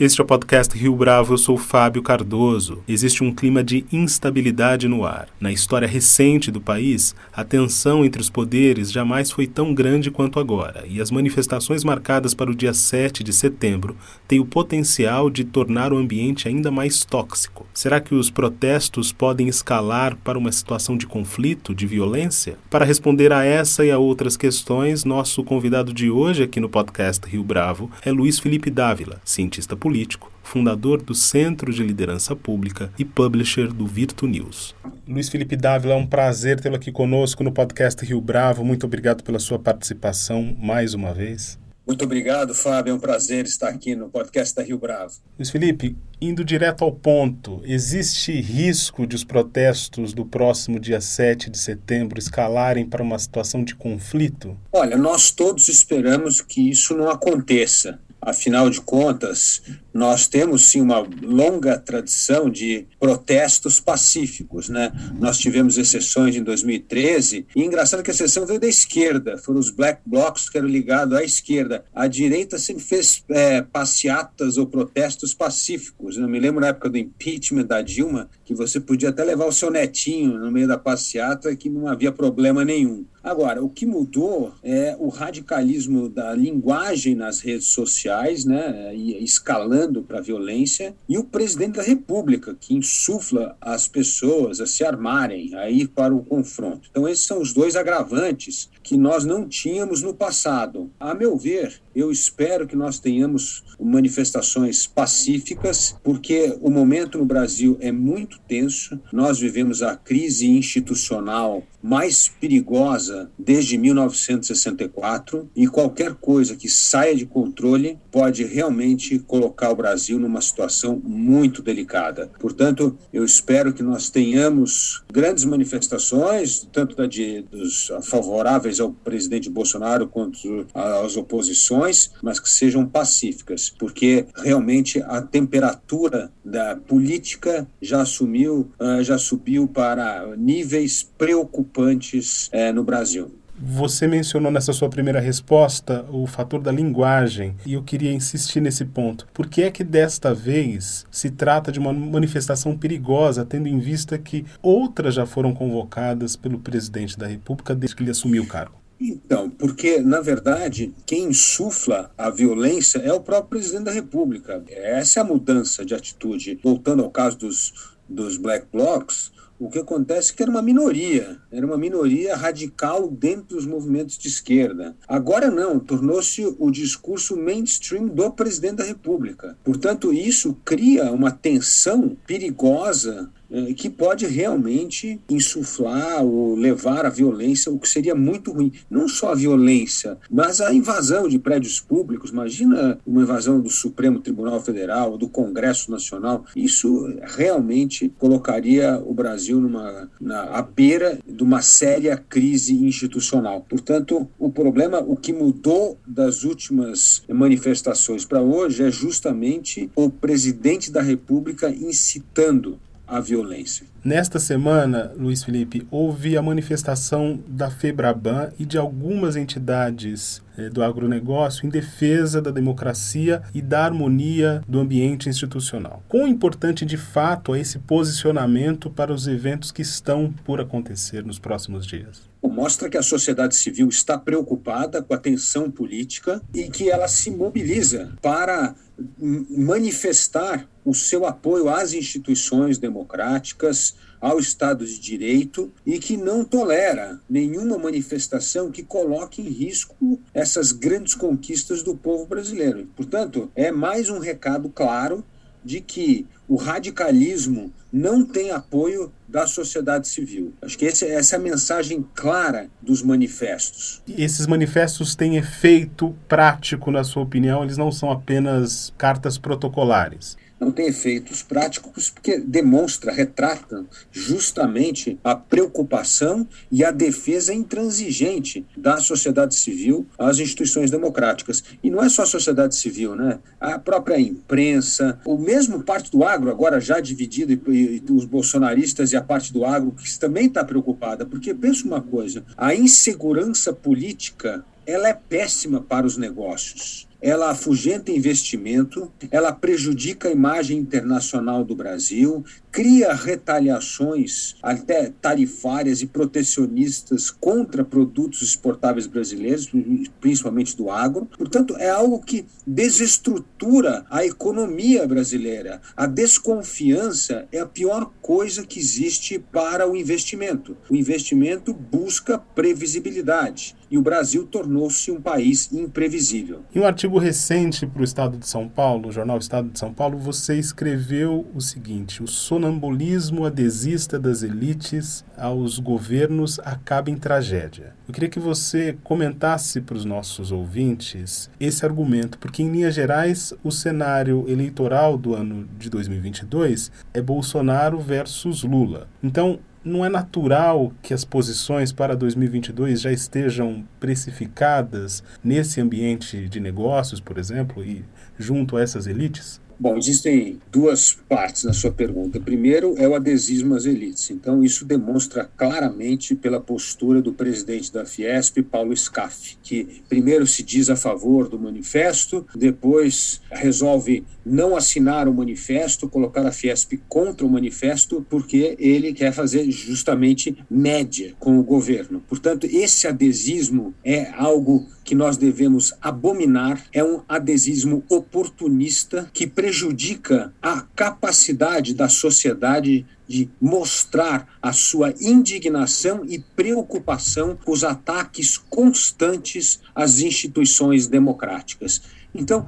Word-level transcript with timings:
Este 0.00 0.20
é 0.20 0.22
o 0.22 0.26
podcast 0.28 0.78
Rio 0.78 0.94
Bravo, 0.94 1.34
eu 1.34 1.38
sou 1.38 1.56
Fábio 1.56 2.00
Cardoso. 2.04 2.84
Existe 2.86 3.24
um 3.24 3.34
clima 3.34 3.64
de 3.64 3.84
instabilidade 3.90 4.86
no 4.86 5.04
ar. 5.04 5.26
Na 5.40 5.50
história 5.50 5.88
recente 5.88 6.52
do 6.52 6.60
país, 6.60 7.16
a 7.32 7.42
tensão 7.42 8.04
entre 8.04 8.22
os 8.22 8.30
poderes 8.30 8.92
jamais 8.92 9.28
foi 9.32 9.48
tão 9.48 9.74
grande 9.74 10.08
quanto 10.08 10.38
agora, 10.38 10.84
e 10.86 11.00
as 11.00 11.10
manifestações 11.10 11.82
marcadas 11.82 12.32
para 12.32 12.48
o 12.48 12.54
dia 12.54 12.72
7 12.72 13.24
de 13.24 13.32
setembro 13.32 13.96
têm 14.28 14.38
o 14.38 14.44
potencial 14.44 15.28
de 15.28 15.42
tornar 15.42 15.92
o 15.92 15.98
ambiente 15.98 16.46
ainda 16.46 16.70
mais 16.70 17.04
tóxico. 17.04 17.66
Será 17.74 18.00
que 18.00 18.14
os 18.14 18.30
protestos 18.30 19.10
podem 19.10 19.48
escalar 19.48 20.16
para 20.22 20.38
uma 20.38 20.52
situação 20.52 20.96
de 20.96 21.08
conflito, 21.08 21.74
de 21.74 21.88
violência? 21.88 22.56
Para 22.70 22.84
responder 22.84 23.32
a 23.32 23.44
essa 23.44 23.84
e 23.84 23.90
a 23.90 23.98
outras 23.98 24.36
questões, 24.36 25.04
nosso 25.04 25.42
convidado 25.42 25.92
de 25.92 26.08
hoje 26.08 26.44
aqui 26.44 26.60
no 26.60 26.68
podcast 26.68 27.28
Rio 27.28 27.42
Bravo 27.42 27.90
é 28.04 28.12
Luiz 28.12 28.38
Felipe 28.38 28.70
Dávila, 28.70 29.20
cientista 29.24 29.74
político 29.74 29.87
político, 29.88 30.30
fundador 30.42 31.00
do 31.00 31.14
Centro 31.14 31.72
de 31.72 31.82
Liderança 31.82 32.36
Pública 32.36 32.92
e 32.98 33.06
publisher 33.06 33.68
do 33.68 33.86
Virtu 33.86 34.26
News. 34.26 34.74
Luiz 35.08 35.30
Felipe 35.30 35.56
Dávila, 35.56 35.94
é 35.94 35.96
um 35.96 36.06
prazer 36.06 36.60
tê-lo 36.60 36.76
aqui 36.76 36.92
conosco 36.92 37.42
no 37.42 37.50
podcast 37.50 38.04
Rio 38.04 38.20
Bravo. 38.20 38.62
Muito 38.62 38.84
obrigado 38.84 39.24
pela 39.24 39.38
sua 39.38 39.58
participação 39.58 40.54
mais 40.58 40.92
uma 40.92 41.14
vez. 41.14 41.58
Muito 41.86 42.04
obrigado, 42.04 42.54
Fábio. 42.54 42.90
É 42.90 42.94
um 42.94 42.98
prazer 42.98 43.46
estar 43.46 43.70
aqui 43.70 43.96
no 43.96 44.10
podcast 44.10 44.54
da 44.54 44.62
Rio 44.62 44.78
Bravo. 44.78 45.14
Luiz 45.38 45.48
Felipe, 45.48 45.96
indo 46.20 46.44
direto 46.44 46.84
ao 46.84 46.92
ponto, 46.92 47.62
existe 47.64 48.38
risco 48.42 49.06
de 49.06 49.16
os 49.16 49.24
protestos 49.24 50.12
do 50.12 50.26
próximo 50.26 50.78
dia 50.78 51.00
7 51.00 51.48
de 51.48 51.56
setembro 51.56 52.18
escalarem 52.18 52.84
para 52.84 53.02
uma 53.02 53.18
situação 53.18 53.64
de 53.64 53.74
conflito? 53.74 54.54
Olha, 54.70 54.98
nós 54.98 55.30
todos 55.30 55.66
esperamos 55.68 56.42
que 56.42 56.68
isso 56.68 56.94
não 56.94 57.08
aconteça. 57.08 57.98
Afinal 58.20 58.70
de 58.70 58.80
contas, 58.80 59.62
nós 59.98 60.28
temos 60.28 60.64
sim 60.66 60.80
uma 60.80 61.04
longa 61.22 61.76
tradição 61.76 62.48
de 62.48 62.86
protestos 63.00 63.80
pacíficos, 63.80 64.68
né? 64.68 64.92
Nós 65.18 65.38
tivemos 65.38 65.76
exceções 65.76 66.36
em 66.36 66.42
2013 66.42 67.46
e 67.54 67.64
engraçado 67.64 68.02
que 68.02 68.10
a 68.10 68.14
exceção 68.14 68.46
veio 68.46 68.60
da 68.60 68.68
esquerda, 68.68 69.36
foram 69.36 69.58
os 69.58 69.70
black 69.70 70.00
blocs 70.06 70.48
que 70.48 70.56
eram 70.56 70.68
ligados 70.68 71.18
à 71.18 71.24
esquerda. 71.24 71.84
A 71.92 72.06
direita 72.06 72.58
sempre 72.58 72.84
fez 72.84 73.24
é, 73.28 73.60
passeatas 73.60 74.56
ou 74.56 74.66
protestos 74.66 75.34
pacíficos. 75.34 76.16
Eu 76.16 76.28
me 76.28 76.38
lembro 76.38 76.60
na 76.60 76.68
época 76.68 76.88
do 76.88 76.96
impeachment 76.96 77.66
da 77.66 77.82
Dilma 77.82 78.30
que 78.44 78.54
você 78.54 78.78
podia 78.78 79.08
até 79.08 79.24
levar 79.24 79.46
o 79.46 79.52
seu 79.52 79.70
netinho 79.70 80.38
no 80.38 80.52
meio 80.52 80.68
da 80.68 80.78
passeata 80.78 81.54
que 81.56 81.68
não 81.68 81.88
havia 81.88 82.12
problema 82.12 82.64
nenhum. 82.64 83.04
Agora, 83.22 83.62
o 83.62 83.68
que 83.68 83.84
mudou 83.84 84.54
é 84.62 84.96
o 84.98 85.08
radicalismo 85.08 86.08
da 86.08 86.32
linguagem 86.34 87.14
nas 87.14 87.40
redes 87.40 87.66
sociais, 87.66 88.44
né, 88.44 88.94
escalando 88.94 89.87
para 90.02 90.18
a 90.18 90.22
violência, 90.22 90.94
e 91.08 91.18
o 91.18 91.24
presidente 91.24 91.76
da 91.76 91.82
República, 91.82 92.56
que 92.58 92.74
insufla 92.74 93.56
as 93.60 93.88
pessoas 93.88 94.60
a 94.60 94.66
se 94.66 94.84
armarem, 94.84 95.54
a 95.54 95.70
ir 95.70 95.88
para 95.88 96.14
o 96.14 96.24
confronto. 96.24 96.88
Então, 96.90 97.08
esses 97.08 97.26
são 97.26 97.40
os 97.40 97.52
dois 97.52 97.76
agravantes 97.76 98.70
que 98.88 98.96
nós 98.96 99.22
não 99.22 99.46
tínhamos 99.46 100.02
no 100.02 100.14
passado. 100.14 100.90
A 100.98 101.12
meu 101.14 101.36
ver, 101.36 101.78
eu 101.94 102.10
espero 102.10 102.66
que 102.66 102.74
nós 102.74 102.98
tenhamos 102.98 103.62
manifestações 103.78 104.86
pacíficas, 104.86 105.94
porque 106.02 106.56
o 106.62 106.70
momento 106.70 107.18
no 107.18 107.26
Brasil 107.26 107.76
é 107.80 107.92
muito 107.92 108.40
tenso. 108.48 108.98
Nós 109.12 109.38
vivemos 109.38 109.82
a 109.82 109.94
crise 109.94 110.48
institucional 110.48 111.62
mais 111.82 112.28
perigosa 112.28 113.30
desde 113.38 113.78
1964 113.78 115.48
e 115.54 115.66
qualquer 115.66 116.14
coisa 116.14 116.56
que 116.56 116.68
saia 116.68 117.14
de 117.14 117.24
controle 117.24 117.98
pode 118.10 118.44
realmente 118.44 119.18
colocar 119.20 119.70
o 119.70 119.76
Brasil 119.76 120.18
numa 120.18 120.40
situação 120.40 121.00
muito 121.04 121.62
delicada. 121.62 122.30
Portanto, 122.40 122.98
eu 123.12 123.24
espero 123.24 123.72
que 123.72 123.82
nós 123.82 124.10
tenhamos 124.10 125.04
grandes 125.12 125.44
manifestações, 125.44 126.66
tanto 126.72 126.96
da 126.96 127.06
de, 127.06 127.42
dos 127.42 127.92
favoráveis 128.02 128.77
ao 128.80 128.92
presidente 128.92 129.50
Bolsonaro 129.50 130.06
quanto 130.06 130.66
às 130.74 131.16
oposições, 131.16 132.10
mas 132.22 132.40
que 132.40 132.48
sejam 132.48 132.86
pacíficas, 132.86 133.70
porque 133.78 134.26
realmente 134.36 135.02
a 135.02 135.20
temperatura 135.20 136.30
da 136.44 136.76
política 136.76 137.68
já 137.80 138.02
assumiu, 138.02 138.70
ah, 138.78 139.02
já 139.02 139.18
subiu 139.18 139.68
para 139.68 140.36
níveis 140.36 141.02
preocupantes 141.02 142.48
eh, 142.52 142.72
no 142.72 142.84
Brasil. 142.84 143.37
Você 143.60 144.06
mencionou 144.06 144.52
nessa 144.52 144.72
sua 144.72 144.88
primeira 144.88 145.18
resposta 145.18 146.06
o 146.12 146.28
fator 146.28 146.60
da 146.60 146.70
linguagem 146.70 147.56
e 147.66 147.72
eu 147.72 147.82
queria 147.82 148.12
insistir 148.12 148.60
nesse 148.60 148.84
ponto. 148.84 149.26
Por 149.34 149.48
que 149.48 149.62
é 149.62 149.70
que 149.70 149.82
desta 149.82 150.32
vez 150.32 151.04
se 151.10 151.28
trata 151.28 151.72
de 151.72 151.80
uma 151.80 151.92
manifestação 151.92 152.78
perigosa, 152.78 153.44
tendo 153.44 153.66
em 153.66 153.80
vista 153.80 154.16
que 154.16 154.46
outras 154.62 155.14
já 155.14 155.26
foram 155.26 155.52
convocadas 155.52 156.36
pelo 156.36 156.60
presidente 156.60 157.18
da 157.18 157.26
República 157.26 157.74
desde 157.74 157.96
que 157.96 158.04
ele 158.04 158.12
assumiu 158.12 158.44
o 158.44 158.46
cargo? 158.46 158.76
Então, 159.00 159.50
porque, 159.50 160.00
na 160.00 160.20
verdade, 160.20 160.94
quem 161.04 161.24
insufla 161.30 162.12
a 162.16 162.30
violência 162.30 162.98
é 162.98 163.12
o 163.12 163.20
próprio 163.20 163.58
presidente 163.58 163.84
da 163.84 163.92
República. 163.92 164.62
Essa 164.68 165.18
é 165.18 165.22
a 165.22 165.26
mudança 165.26 165.84
de 165.84 165.94
atitude. 165.94 166.60
Voltando 166.62 167.02
ao 167.02 167.10
caso 167.10 167.38
dos, 167.38 167.72
dos 168.08 168.36
Black 168.36 168.66
Blocs, 168.72 169.32
o 169.58 169.68
que 169.68 169.78
acontece 169.78 170.32
é 170.32 170.34
que 170.34 170.42
era 170.42 170.50
uma 170.50 170.62
minoria, 170.62 171.38
era 171.50 171.66
uma 171.66 171.76
minoria 171.76 172.36
radical 172.36 173.08
dentro 173.08 173.56
dos 173.56 173.66
movimentos 173.66 174.16
de 174.16 174.28
esquerda. 174.28 174.96
Agora 175.06 175.50
não, 175.50 175.78
tornou-se 175.78 176.44
o 176.58 176.70
discurso 176.70 177.36
mainstream 177.36 178.06
do 178.06 178.30
presidente 178.30 178.76
da 178.76 178.84
República. 178.84 179.56
Portanto, 179.64 180.12
isso 180.12 180.56
cria 180.64 181.10
uma 181.12 181.30
tensão 181.30 182.16
perigosa 182.26 183.30
é, 183.50 183.72
que 183.72 183.88
pode 183.88 184.26
realmente 184.26 185.20
insuflar 185.28 186.22
ou 186.22 186.54
levar 186.54 187.06
à 187.06 187.08
violência, 187.08 187.72
o 187.72 187.78
que 187.78 187.88
seria 187.88 188.14
muito 188.14 188.52
ruim. 188.52 188.72
Não 188.90 189.08
só 189.08 189.32
a 189.32 189.34
violência, 189.34 190.18
mas 190.30 190.60
a 190.60 190.72
invasão 190.72 191.28
de 191.28 191.38
prédios 191.38 191.80
públicos. 191.80 192.30
Imagina 192.30 192.98
uma 193.06 193.22
invasão 193.22 193.60
do 193.60 193.70
Supremo 193.70 194.20
Tribunal 194.20 194.60
Federal, 194.60 195.16
do 195.16 195.28
Congresso 195.28 195.90
Nacional. 195.90 196.44
Isso 196.54 197.12
realmente 197.22 198.12
colocaria 198.18 199.02
o 199.04 199.14
Brasil 199.14 199.60
numa, 199.60 200.10
na, 200.20 200.42
à 200.42 200.62
beira 200.62 201.18
de 201.26 201.42
uma 201.42 201.62
séria 201.62 202.16
crise 202.16 202.74
institucional. 202.84 203.64
Portanto, 203.68 204.28
o 204.38 204.50
problema, 204.50 205.00
o 205.00 205.16
que 205.16 205.32
mudou 205.32 205.98
das 206.06 206.44
últimas 206.44 207.22
manifestações 207.28 208.24
para 208.24 208.42
hoje 208.42 208.82
é 208.84 208.90
justamente 208.90 209.90
o 209.94 210.10
presidente 210.10 210.90
da 210.90 211.00
República 211.00 211.70
incitando 211.70 212.78
a 213.08 213.20
violência. 213.20 213.86
Nesta 214.04 214.38
semana, 214.38 215.12
Luiz 215.16 215.42
Felipe, 215.42 215.86
houve 215.90 216.36
a 216.36 216.42
manifestação 216.42 217.40
da 217.46 217.70
FEBRABAN 217.70 218.50
e 218.58 218.64
de 218.64 218.78
algumas 218.78 219.34
entidades 219.34 220.42
eh, 220.56 220.68
do 220.68 220.82
agronegócio 220.82 221.66
em 221.66 221.70
defesa 221.70 222.40
da 222.40 222.50
democracia 222.50 223.42
e 223.54 223.62
da 223.62 223.84
harmonia 223.84 224.62
do 224.68 224.78
ambiente 224.78 225.28
institucional. 225.28 226.02
Quão 226.08 226.28
importante 226.28 226.84
de 226.84 226.96
fato 226.96 227.54
é 227.54 227.60
esse 227.60 227.78
posicionamento 227.78 228.90
para 228.90 229.12
os 229.12 229.26
eventos 229.26 229.72
que 229.72 229.82
estão 229.82 230.32
por 230.44 230.60
acontecer 230.60 231.24
nos 231.24 231.38
próximos 231.38 231.86
dias? 231.86 232.28
Mostra 232.42 232.88
que 232.88 232.98
a 232.98 233.02
sociedade 233.02 233.54
civil 233.54 233.88
está 233.88 234.18
preocupada 234.18 235.02
com 235.02 235.14
a 235.14 235.18
tensão 235.18 235.70
política 235.70 236.42
e 236.52 236.68
que 236.68 236.90
ela 236.90 237.06
se 237.06 237.30
mobiliza 237.30 238.12
para 238.20 238.74
manifestar 239.18 240.68
o 240.84 240.94
seu 240.94 241.26
apoio 241.26 241.68
às 241.68 241.92
instituições 241.92 242.78
democráticas, 242.78 243.94
ao 244.20 244.38
Estado 244.38 244.84
de 244.84 244.98
Direito 244.98 245.72
e 245.86 245.98
que 245.98 246.16
não 246.16 246.44
tolera 246.44 247.20
nenhuma 247.28 247.78
manifestação 247.78 248.70
que 248.70 248.82
coloque 248.82 249.40
em 249.40 249.48
risco 249.48 250.20
essas 250.34 250.72
grandes 250.72 251.14
conquistas 251.14 251.82
do 251.82 251.94
povo 251.94 252.26
brasileiro. 252.26 252.88
Portanto, 252.96 253.50
é 253.54 253.70
mais 253.70 254.10
um 254.10 254.18
recado 254.18 254.68
claro 254.68 255.24
de 255.64 255.80
que 255.80 256.26
o 256.48 256.56
radicalismo 256.56 257.72
não 257.92 258.24
tem 258.24 258.50
apoio 258.50 259.12
da 259.26 259.46
sociedade 259.46 260.08
civil. 260.08 260.54
Acho 260.62 260.78
que 260.78 260.86
esse, 260.86 261.06
essa 261.06 261.36
é 261.36 261.38
a 261.38 261.42
mensagem 261.42 262.04
clara 262.14 262.68
dos 262.80 263.02
manifestos. 263.02 264.02
Esses 264.08 264.46
manifestos 264.46 265.14
têm 265.14 265.36
efeito 265.36 266.14
prático, 266.26 266.90
na 266.90 267.04
sua 267.04 267.22
opinião? 267.22 267.62
Eles 267.62 267.76
não 267.76 267.92
são 267.92 268.10
apenas 268.10 268.92
cartas 268.96 269.36
protocolares? 269.38 270.36
Não 270.60 270.72
tem 270.72 270.86
efeitos 270.86 271.42
práticos 271.42 272.10
porque 272.10 272.38
demonstra, 272.38 273.12
retrata 273.12 273.84
justamente 274.10 275.18
a 275.22 275.34
preocupação 275.34 276.46
e 276.70 276.84
a 276.84 276.90
defesa 276.90 277.54
intransigente 277.54 278.66
da 278.76 278.98
sociedade 278.98 279.54
civil 279.54 280.06
às 280.18 280.38
instituições 280.38 280.90
democráticas. 280.90 281.62
E 281.82 281.90
não 281.90 282.02
é 282.02 282.08
só 282.08 282.22
a 282.22 282.26
sociedade 282.26 282.74
civil, 282.74 283.14
né? 283.14 283.38
A 283.60 283.78
própria 283.78 284.18
imprensa, 284.20 285.20
o 285.24 285.38
mesmo 285.38 285.82
parte 285.82 286.10
do 286.10 286.24
agro, 286.24 286.50
agora 286.50 286.80
já 286.80 287.00
dividido, 287.00 287.52
e, 287.72 288.02
e 288.06 288.12
os 288.12 288.24
bolsonaristas 288.24 289.12
e 289.12 289.16
a 289.16 289.22
parte 289.22 289.52
do 289.52 289.64
agro, 289.64 289.92
que 289.92 290.18
também 290.18 290.46
está 290.46 290.64
preocupada, 290.64 291.24
porque 291.24 291.54
pensa 291.54 291.86
uma 291.86 292.00
coisa, 292.00 292.44
a 292.56 292.74
insegurança 292.74 293.72
política 293.72 294.64
ela 294.86 295.08
é 295.08 295.14
péssima 295.14 295.82
para 295.82 296.06
os 296.06 296.16
negócios 296.16 297.07
ela 297.20 297.50
afugenta 297.50 298.12
investimento, 298.12 299.10
ela 299.30 299.52
prejudica 299.52 300.28
a 300.28 300.32
imagem 300.32 300.78
internacional 300.78 301.64
do 301.64 301.74
Brasil, 301.74 302.44
cria 302.70 303.14
retaliações 303.14 304.56
até 304.62 305.12
tarifárias 305.20 306.02
e 306.02 306.06
protecionistas 306.06 307.30
contra 307.30 307.84
produtos 307.84 308.42
exportáveis 308.42 309.06
brasileiros, 309.06 309.70
principalmente 310.20 310.76
do 310.76 310.90
agro. 310.90 311.26
Portanto, 311.36 311.76
é 311.76 311.90
algo 311.90 312.20
que 312.20 312.44
desestrutura 312.66 314.04
a 314.10 314.24
economia 314.24 315.06
brasileira. 315.06 315.80
A 315.96 316.06
desconfiança 316.06 317.46
é 317.50 317.60
a 317.60 317.66
pior 317.66 318.12
coisa 318.20 318.66
que 318.66 318.78
existe 318.78 319.38
para 319.38 319.88
o 319.88 319.96
investimento. 319.96 320.76
O 320.90 320.96
investimento 320.96 321.72
busca 321.72 322.38
previsibilidade 322.38 323.76
e 323.90 323.96
o 323.96 324.02
Brasil 324.02 324.46
tornou-se 324.46 325.10
um 325.10 325.20
país 325.20 325.72
imprevisível. 325.72 326.62
Em 326.74 326.80
um 326.80 326.86
artigo 326.86 327.18
recente 327.18 327.86
para 327.86 328.02
o 328.02 328.04
Estado 328.04 328.36
de 328.36 328.46
São 328.46 328.68
Paulo, 328.68 329.08
o 329.08 329.12
jornal 329.12 329.38
Estado 329.38 329.70
de 329.70 329.78
São 329.78 329.92
Paulo, 329.92 330.18
você 330.18 330.58
escreveu 330.58 331.46
o 331.54 331.60
seguinte: 331.60 332.22
o 332.22 332.28
sonambulismo 332.58 333.46
adesista 333.46 334.18
das 334.18 334.42
elites 334.42 335.24
aos 335.36 335.78
governos 335.78 336.58
acaba 336.64 337.08
em 337.08 337.16
tragédia. 337.16 337.94
Eu 338.08 338.12
queria 338.12 338.28
que 338.28 338.40
você 338.40 338.98
comentasse 339.04 339.80
para 339.80 339.96
os 339.96 340.04
nossos 340.04 340.50
ouvintes 340.50 341.48
esse 341.60 341.86
argumento, 341.86 342.36
porque 342.36 342.60
em 342.60 342.70
linhas 342.70 342.96
gerais 342.96 343.54
o 343.62 343.70
cenário 343.70 344.44
eleitoral 344.48 345.16
do 345.16 345.36
ano 345.36 345.68
de 345.78 345.88
2022 345.88 346.90
é 347.14 347.22
Bolsonaro 347.22 348.00
versus 348.00 348.64
Lula. 348.64 349.06
Então, 349.22 349.60
não 349.84 350.04
é 350.04 350.08
natural 350.08 350.92
que 351.00 351.14
as 351.14 351.24
posições 351.24 351.92
para 351.92 352.16
2022 352.16 353.00
já 353.00 353.12
estejam 353.12 353.84
precificadas 354.00 355.22
nesse 355.44 355.80
ambiente 355.80 356.48
de 356.48 356.58
negócios, 356.58 357.20
por 357.20 357.38
exemplo, 357.38 357.84
e 357.84 358.04
junto 358.36 358.76
a 358.76 358.82
essas 358.82 359.06
elites? 359.06 359.60
Bom, 359.80 359.96
existem 359.96 360.60
duas 360.72 361.16
partes 361.28 361.62
na 361.62 361.72
sua 361.72 361.92
pergunta. 361.92 362.40
Primeiro 362.40 362.94
é 362.98 363.06
o 363.06 363.14
adesismo 363.14 363.76
às 363.76 363.84
elites. 363.84 364.28
Então, 364.30 364.64
isso 364.64 364.84
demonstra 364.84 365.48
claramente 365.56 366.34
pela 366.34 366.60
postura 366.60 367.22
do 367.22 367.32
presidente 367.32 367.92
da 367.92 368.04
Fiesp, 368.04 368.60
Paulo 368.62 368.96
Scaff, 368.96 369.56
que 369.62 370.02
primeiro 370.08 370.48
se 370.48 370.64
diz 370.64 370.90
a 370.90 370.96
favor 370.96 371.48
do 371.48 371.60
manifesto, 371.60 372.44
depois 372.56 373.40
resolve 373.52 374.24
não 374.44 374.74
assinar 374.74 375.28
o 375.28 375.34
manifesto, 375.34 376.08
colocar 376.08 376.44
a 376.44 376.50
Fiesp 376.50 376.94
contra 377.08 377.46
o 377.46 377.50
manifesto, 377.50 378.26
porque 378.28 378.74
ele 378.80 379.12
quer 379.12 379.32
fazer 379.32 379.70
justamente 379.70 380.56
média 380.68 381.34
com 381.38 381.56
o 381.56 381.62
governo. 381.62 382.20
Portanto, 382.28 382.66
esse 382.66 383.06
adesismo 383.06 383.94
é 384.04 384.30
algo 384.32 384.88
que 385.08 385.14
nós 385.14 385.38
devemos 385.38 385.94
abominar 386.02 386.84
é 386.92 387.02
um 387.02 387.22
adesismo 387.26 388.04
oportunista 388.10 389.30
que 389.32 389.46
prejudica 389.46 390.52
a 390.60 390.82
capacidade 390.82 391.94
da 391.94 392.10
sociedade 392.10 393.06
de 393.26 393.48
mostrar 393.58 394.46
a 394.60 394.70
sua 394.70 395.14
indignação 395.18 396.26
e 396.26 396.38
preocupação 396.38 397.56
com 397.64 397.72
os 397.72 397.84
ataques 397.84 398.58
constantes 398.58 399.80
às 399.94 400.18
instituições 400.18 401.06
democráticas. 401.06 402.02
Então, 402.34 402.66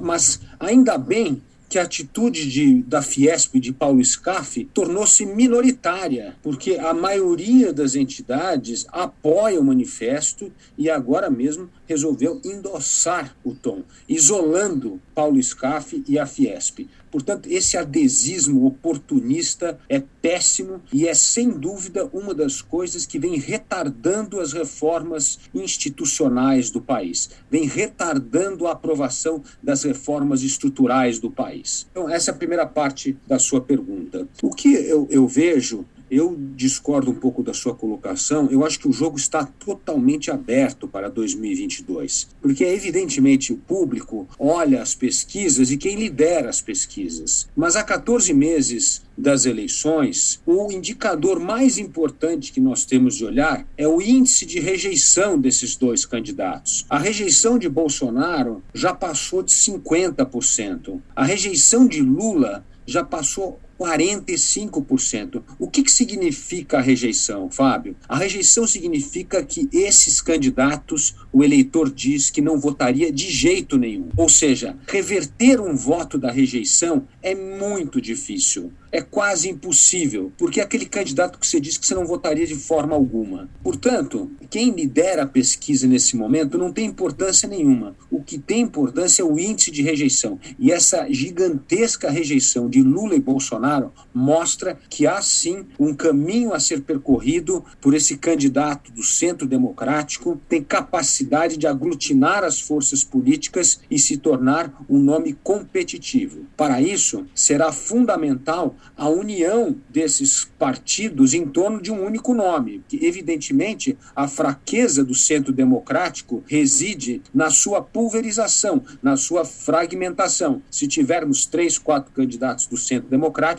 mas 0.00 0.42
ainda 0.60 0.96
bem 0.96 1.42
que 1.74 1.78
a 1.80 1.82
atitude 1.82 2.48
de, 2.48 2.82
da 2.84 3.02
Fiesp, 3.02 3.56
de 3.56 3.72
Paulo 3.72 4.04
Scaff, 4.04 4.64
tornou-se 4.72 5.26
minoritária, 5.26 6.36
porque 6.40 6.76
a 6.76 6.94
maioria 6.94 7.72
das 7.72 7.96
entidades 7.96 8.86
apoia 8.92 9.58
o 9.60 9.64
manifesto 9.64 10.52
e 10.78 10.88
agora 10.88 11.28
mesmo 11.28 11.68
resolveu 11.84 12.40
endossar 12.44 13.36
o 13.42 13.56
tom, 13.56 13.82
isolando 14.08 15.02
Paulo 15.14 15.42
Scaff 15.42 16.02
e 16.08 16.18
a 16.18 16.26
Fiesp. 16.26 16.88
Portanto, 17.10 17.48
esse 17.48 17.76
adesismo 17.76 18.66
oportunista 18.66 19.78
é 19.88 20.02
péssimo 20.20 20.82
e 20.92 21.06
é, 21.06 21.14
sem 21.14 21.48
dúvida, 21.48 22.10
uma 22.12 22.34
das 22.34 22.60
coisas 22.60 23.06
que 23.06 23.20
vem 23.20 23.38
retardando 23.38 24.40
as 24.40 24.52
reformas 24.52 25.38
institucionais 25.54 26.70
do 26.70 26.80
país, 26.80 27.30
vem 27.48 27.68
retardando 27.68 28.66
a 28.66 28.72
aprovação 28.72 29.44
das 29.62 29.84
reformas 29.84 30.42
estruturais 30.42 31.20
do 31.20 31.30
país. 31.30 31.86
Então, 31.92 32.08
essa 32.08 32.32
é 32.32 32.34
a 32.34 32.36
primeira 32.36 32.66
parte 32.66 33.16
da 33.26 33.38
sua 33.38 33.60
pergunta. 33.60 34.26
O 34.42 34.50
que 34.50 34.74
eu, 34.74 35.06
eu 35.08 35.28
vejo 35.28 35.86
eu 36.10 36.36
discordo 36.54 37.10
um 37.10 37.14
pouco 37.14 37.42
da 37.42 37.54
sua 37.54 37.74
colocação. 37.74 38.48
Eu 38.50 38.64
acho 38.64 38.78
que 38.78 38.88
o 38.88 38.92
jogo 38.92 39.16
está 39.16 39.44
totalmente 39.44 40.30
aberto 40.30 40.86
para 40.86 41.08
2022, 41.08 42.28
porque 42.40 42.64
evidentemente 42.64 43.52
o 43.52 43.56
público 43.56 44.28
olha 44.38 44.82
as 44.82 44.94
pesquisas 44.94 45.70
e 45.70 45.76
quem 45.76 45.96
lidera 45.96 46.48
as 46.48 46.60
pesquisas. 46.60 47.48
Mas 47.56 47.76
há 47.76 47.82
14 47.82 48.32
meses 48.32 49.02
das 49.16 49.46
eleições, 49.46 50.40
o 50.44 50.72
indicador 50.72 51.38
mais 51.38 51.78
importante 51.78 52.52
que 52.52 52.60
nós 52.60 52.84
temos 52.84 53.16
de 53.16 53.24
olhar 53.24 53.66
é 53.76 53.86
o 53.86 54.02
índice 54.02 54.44
de 54.44 54.58
rejeição 54.58 55.38
desses 55.38 55.76
dois 55.76 56.04
candidatos. 56.04 56.84
A 56.90 56.98
rejeição 56.98 57.58
de 57.58 57.68
Bolsonaro 57.68 58.62
já 58.74 58.92
passou 58.92 59.42
de 59.42 59.52
50%. 59.52 61.00
A 61.14 61.24
rejeição 61.24 61.86
de 61.86 62.02
Lula 62.02 62.64
já 62.86 63.04
passou 63.04 63.58
45%. 63.78 65.42
O 65.58 65.68
que, 65.68 65.82
que 65.82 65.90
significa 65.90 66.78
a 66.78 66.80
rejeição, 66.80 67.50
Fábio? 67.50 67.96
A 68.08 68.16
rejeição 68.16 68.66
significa 68.66 69.44
que 69.44 69.68
esses 69.72 70.20
candidatos, 70.20 71.14
o 71.32 71.42
eleitor 71.42 71.90
diz 71.90 72.30
que 72.30 72.40
não 72.40 72.58
votaria 72.58 73.12
de 73.12 73.30
jeito 73.30 73.76
nenhum. 73.76 74.08
Ou 74.16 74.28
seja, 74.28 74.76
reverter 74.86 75.60
um 75.60 75.76
voto 75.76 76.18
da 76.18 76.30
rejeição 76.30 77.06
é 77.22 77.34
muito 77.34 78.00
difícil 78.00 78.72
é 78.94 79.02
quase 79.02 79.50
impossível, 79.50 80.32
porque 80.38 80.60
é 80.60 80.62
aquele 80.62 80.86
candidato 80.86 81.36
que 81.36 81.44
você 81.44 81.58
disse 81.58 81.80
que 81.80 81.86
você 81.88 81.96
não 81.96 82.06
votaria 82.06 82.46
de 82.46 82.54
forma 82.54 82.94
alguma. 82.94 83.50
Portanto, 83.60 84.30
quem 84.48 84.70
lidera 84.70 85.24
a 85.24 85.26
pesquisa 85.26 85.88
nesse 85.88 86.16
momento 86.16 86.56
não 86.56 86.72
tem 86.72 86.86
importância 86.86 87.48
nenhuma. 87.48 87.96
O 88.08 88.22
que 88.22 88.38
tem 88.38 88.60
importância 88.60 89.22
é 89.22 89.24
o 89.24 89.36
índice 89.36 89.72
de 89.72 89.82
rejeição. 89.82 90.38
E 90.60 90.70
essa 90.70 91.08
gigantesca 91.10 92.08
rejeição 92.08 92.70
de 92.70 92.84
Lula 92.84 93.16
e 93.16 93.20
Bolsonaro 93.20 93.63
mostra 94.12 94.78
que 94.88 95.06
há 95.06 95.20
sim 95.22 95.66
um 95.78 95.94
caminho 95.94 96.52
a 96.52 96.60
ser 96.60 96.82
percorrido 96.82 97.64
por 97.80 97.94
esse 97.94 98.16
candidato 98.16 98.92
do 98.92 99.02
centro 99.02 99.46
democrático, 99.46 100.40
tem 100.48 100.62
capacidade 100.62 101.56
de 101.56 101.66
aglutinar 101.66 102.44
as 102.44 102.60
forças 102.60 103.02
políticas 103.02 103.80
e 103.90 103.98
se 103.98 104.16
tornar 104.16 104.84
um 104.88 104.98
nome 104.98 105.32
competitivo. 105.42 106.46
Para 106.56 106.80
isso, 106.80 107.26
será 107.34 107.72
fundamental 107.72 108.76
a 108.96 109.08
união 109.08 109.76
desses 109.88 110.44
partidos 110.58 111.34
em 111.34 111.46
torno 111.46 111.80
de 111.80 111.90
um 111.90 112.04
único 112.04 112.34
nome. 112.34 112.82
Evidentemente, 112.92 113.96
a 114.14 114.28
fraqueza 114.28 115.04
do 115.04 115.14
centro 115.14 115.52
democrático 115.52 116.42
reside 116.46 117.22
na 117.32 117.50
sua 117.50 117.82
pulverização, 117.82 118.82
na 119.02 119.16
sua 119.16 119.44
fragmentação. 119.44 120.62
Se 120.70 120.86
tivermos 120.86 121.46
três, 121.46 121.78
quatro 121.78 122.12
candidatos 122.12 122.66
do 122.66 122.76
centro 122.76 123.08
democrático, 123.08 123.53